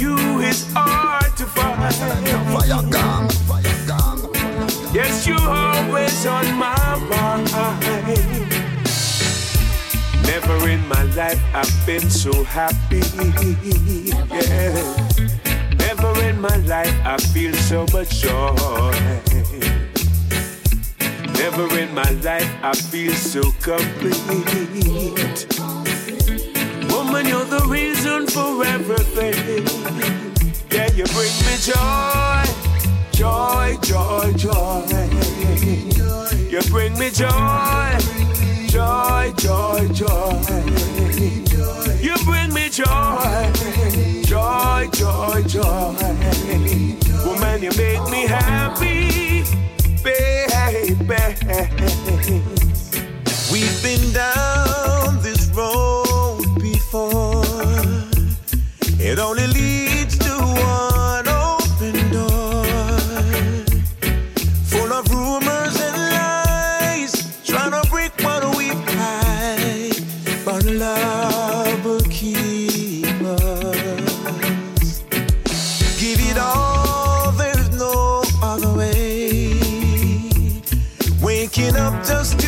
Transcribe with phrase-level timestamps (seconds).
[0.00, 1.94] you is hard to find.
[4.94, 7.50] Yes, you always on my mind.
[10.22, 13.02] Never in my life I've been so happy.
[14.30, 14.72] Yeah.
[15.78, 18.54] Never in my life I feel so much joy.
[21.34, 25.48] Never in my life I feel so complete
[27.26, 29.64] you're the reason for everything.
[30.70, 32.44] Yeah, you bring me joy,
[33.12, 34.84] joy, joy, joy.
[36.48, 37.98] You bring me joy,
[38.68, 40.38] joy, joy, joy.
[42.00, 43.50] You bring me joy,
[44.24, 45.94] joy, joy, joy.
[47.24, 49.44] Woman, you make me happy,
[50.04, 50.38] baby.
[53.50, 54.37] We've been down
[81.88, 82.47] up just to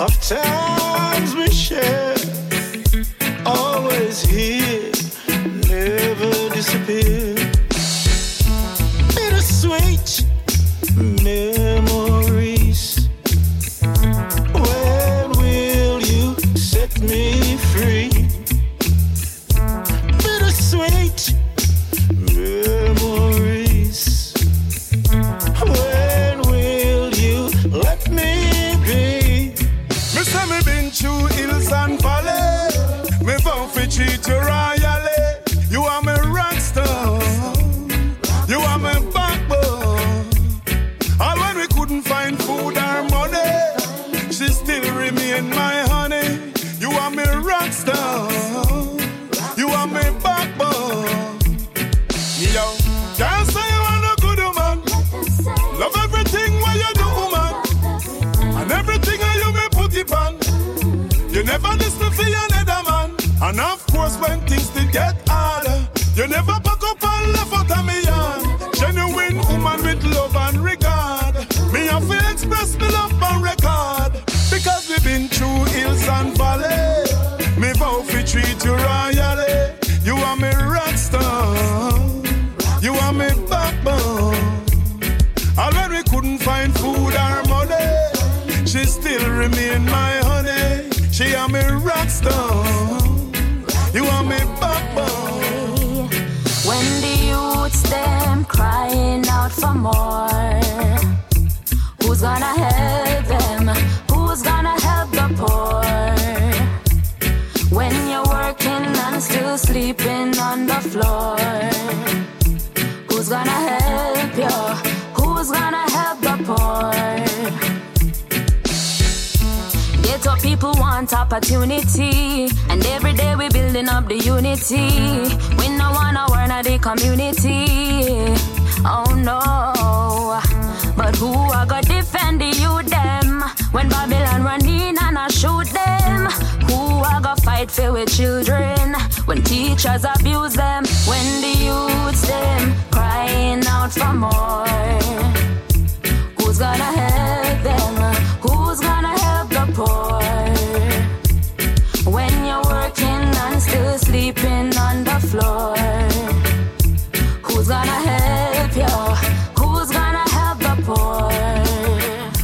[0.00, 2.16] of times we share,
[3.44, 4.92] Always here,
[5.68, 7.21] never disappear.
[109.22, 111.36] still sleeping on the floor.
[113.08, 114.58] Who's gonna help you?
[115.16, 116.92] Who's gonna help the poor?
[120.02, 124.88] Ghetto people want opportunity, and every day we building up the unity.
[125.58, 127.60] We no wanna warn the community.
[128.84, 129.40] Oh no,
[130.96, 136.26] but who are gonna defend you them when Babylon run in and I shoot them?
[136.68, 136.80] Who
[137.10, 138.81] are gonna fight for with children?
[139.32, 140.84] When teachers abuse them.
[141.08, 144.66] When the youths them crying out for more.
[146.36, 147.94] Who's gonna help them?
[148.42, 150.20] Who's gonna help the poor?
[152.12, 155.78] When you're working and still sleeping on the floor.
[157.42, 158.94] Who's gonna help you?
[159.58, 161.32] Who's gonna help the poor?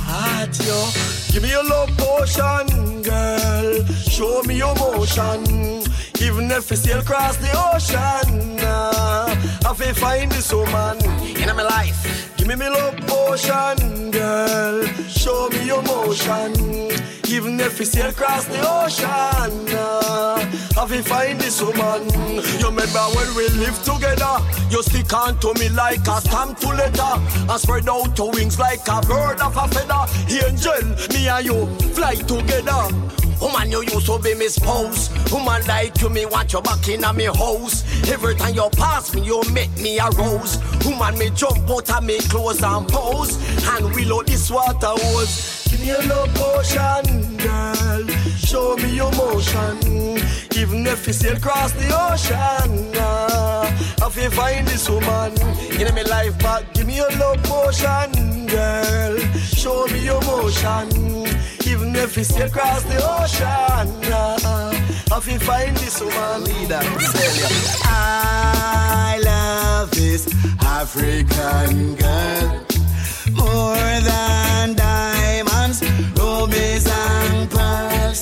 [0.09, 0.89] Hot yo,
[1.33, 3.85] give me your love potion, girl.
[4.09, 5.79] Show me your motion.
[6.29, 9.35] Even if we sail across the ocean, uh,
[9.65, 10.99] I feel find this woman
[11.41, 12.37] in my life.
[12.37, 14.85] Give me me love potion, girl.
[15.09, 16.53] Show me your motion.
[17.29, 20.37] Even if we sail across the ocean, uh,
[20.77, 22.11] I feel find this woman.
[22.61, 24.37] You remember when we lived together?
[24.69, 27.15] You stick on to me like a stamp to letter.
[27.49, 30.05] And spread out your wings like a bird of a feather.
[30.47, 33.28] Angel, me and you fly together.
[33.41, 35.11] Woman, you used to be my spouse.
[35.33, 37.85] Woman like you, me want your back in a me house.
[38.09, 40.59] Every time you pass me, you make me a rose.
[40.85, 43.37] Woman, me jump out of me clothes and pose.
[43.69, 45.67] And load this water hose.
[45.71, 48.07] Give me a love potion, girl.
[48.39, 50.19] Show me your motion.
[50.57, 55.33] Even if you sail across the ocean, uh, I feel find this woman
[55.79, 56.73] in my life back.
[56.75, 59.19] Give me a love potion, girl.
[59.55, 61.29] Show me your motion.
[61.71, 64.73] Even if you sail across the ocean, uh,
[65.13, 66.45] I feel find this woman.
[66.45, 66.81] Leader,
[67.85, 70.27] I love this
[70.61, 72.65] African girl
[73.35, 75.83] more than diamonds,
[76.17, 78.21] rubies, and pearls.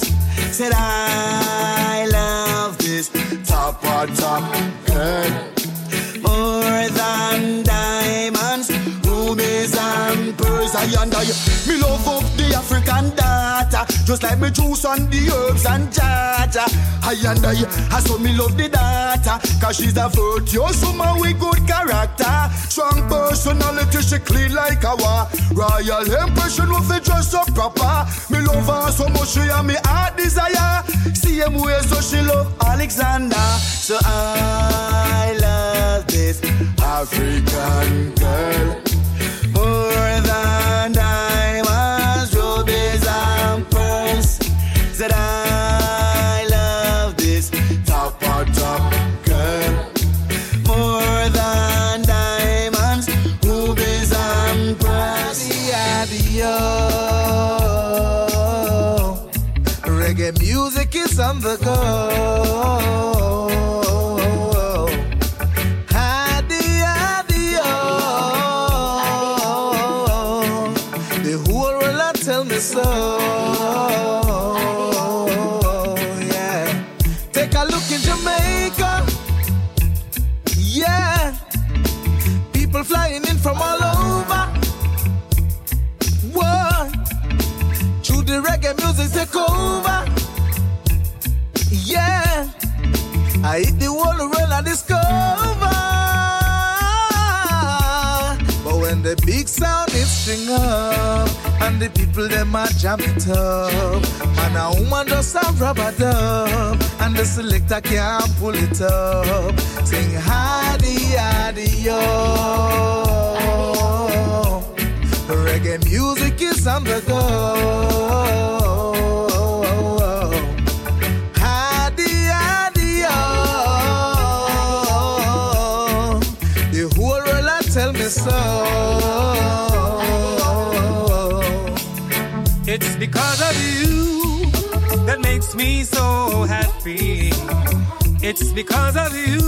[0.51, 3.11] Said I love this
[3.45, 4.43] top or top
[4.87, 5.31] girl
[6.23, 8.71] more than diamonds,
[9.07, 10.75] rubies, and pearls.
[10.75, 11.25] I and I,
[11.69, 13.15] me love up the African
[14.07, 16.65] just like me juice on the herbs and jaja.
[17.03, 17.55] I and I,
[17.95, 22.49] I saw me love the data, cause she's a virtuous woman with good character.
[22.71, 25.27] Strong personality, she clean like a war.
[25.53, 28.07] Royal impression of it dress up proper.
[28.31, 30.85] Me love her so much, she and me heart desire.
[31.13, 33.47] Same way so she love Alexander.
[33.61, 36.41] So I love this
[36.79, 38.86] African girl
[60.77, 61.75] music is on the go.
[71.25, 72.83] The whole world tell me so.
[76.33, 76.85] Yeah.
[77.33, 79.07] Take a look in Jamaica.
[80.57, 81.35] Yeah.
[82.53, 84.43] People flying in from all over.
[86.33, 86.91] What?
[88.05, 89.56] Through the reggae music over.
[94.77, 95.79] Discover.
[98.65, 101.29] But when the big sound is string up
[101.63, 104.03] and the people them a jam it up,
[104.37, 109.59] man a woman just a rubber dub and the selector can't pull it up.
[109.87, 112.01] Sing hadi hadi yo.
[115.47, 118.56] Reggae music is on the go.
[132.69, 134.51] It's because of you
[135.07, 137.31] that makes me so happy.
[138.23, 139.41] It's because of you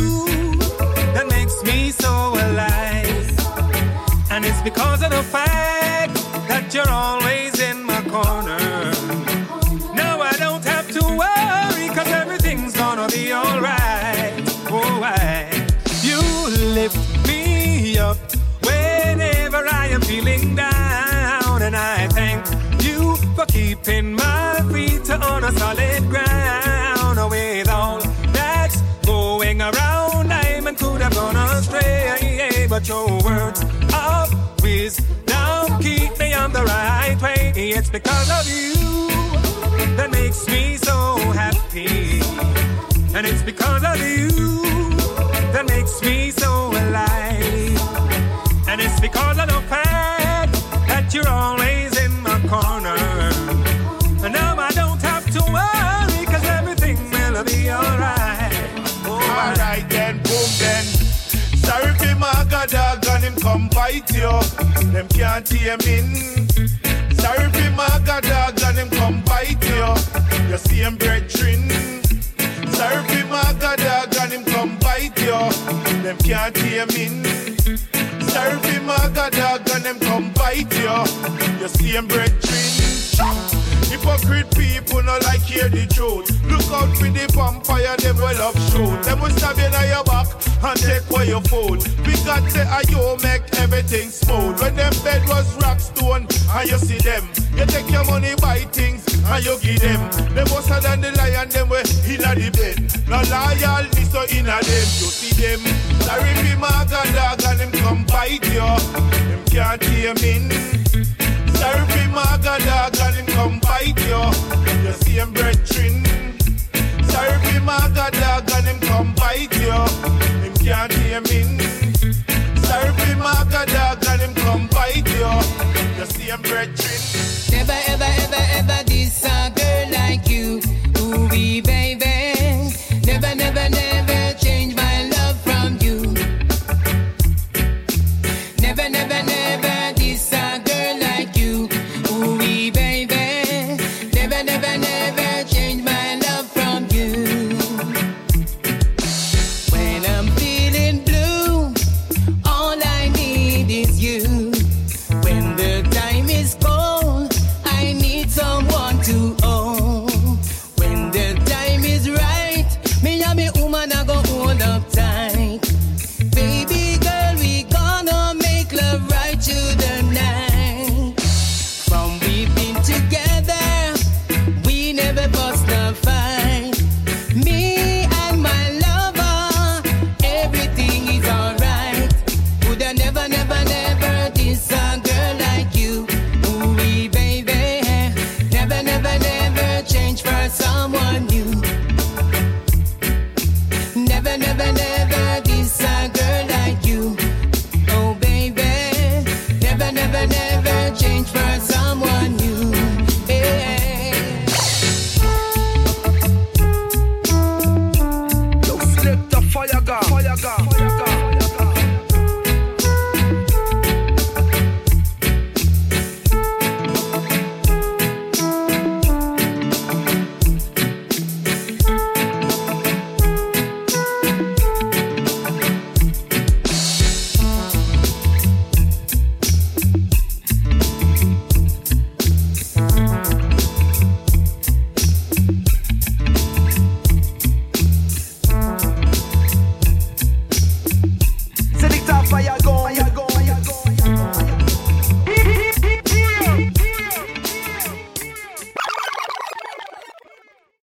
[1.15, 3.39] that makes me so alive.
[4.31, 6.15] And it's because of the fact
[6.49, 7.18] that you're always
[32.88, 37.52] your words of wisdom keep me on the right way.
[37.54, 38.73] It's because of you
[39.97, 42.21] that makes me so happy.
[43.14, 44.30] And it's because of you
[45.52, 48.68] that makes me so alive.
[48.68, 50.52] And it's because of the fact
[50.88, 51.58] that you're always
[63.49, 64.35] come bite you.
[64.93, 66.09] Them can't tame in.
[67.17, 69.88] Sorry for my god dog and him come bite you.
[70.50, 71.62] You see him brethren.
[72.76, 75.40] Sorry for my god dog and him come bite you.
[76.05, 77.25] Them can't tame in.
[78.33, 80.97] Sorry for my god dog and him come bite you.
[81.61, 82.69] You see him brethren.
[83.90, 86.28] Hypocrite people not like hear the truth.
[86.50, 88.57] Look out for the vampire, them will love
[90.62, 91.85] and take away your food.
[92.07, 94.61] We got say a you make everything smooth.
[94.61, 98.61] When them bed was rock stone and you see them, you take your money buy
[98.73, 100.00] things and you give them.
[100.35, 102.79] Them worse than the lion, them way inna the bed.
[103.09, 105.61] No loyalty so inna them, you see them.
[106.03, 108.61] Sorry be my god dog and them come bite you.
[108.61, 110.49] Them can't hear me.
[111.55, 113.78] Sorry for my god dog and him come bite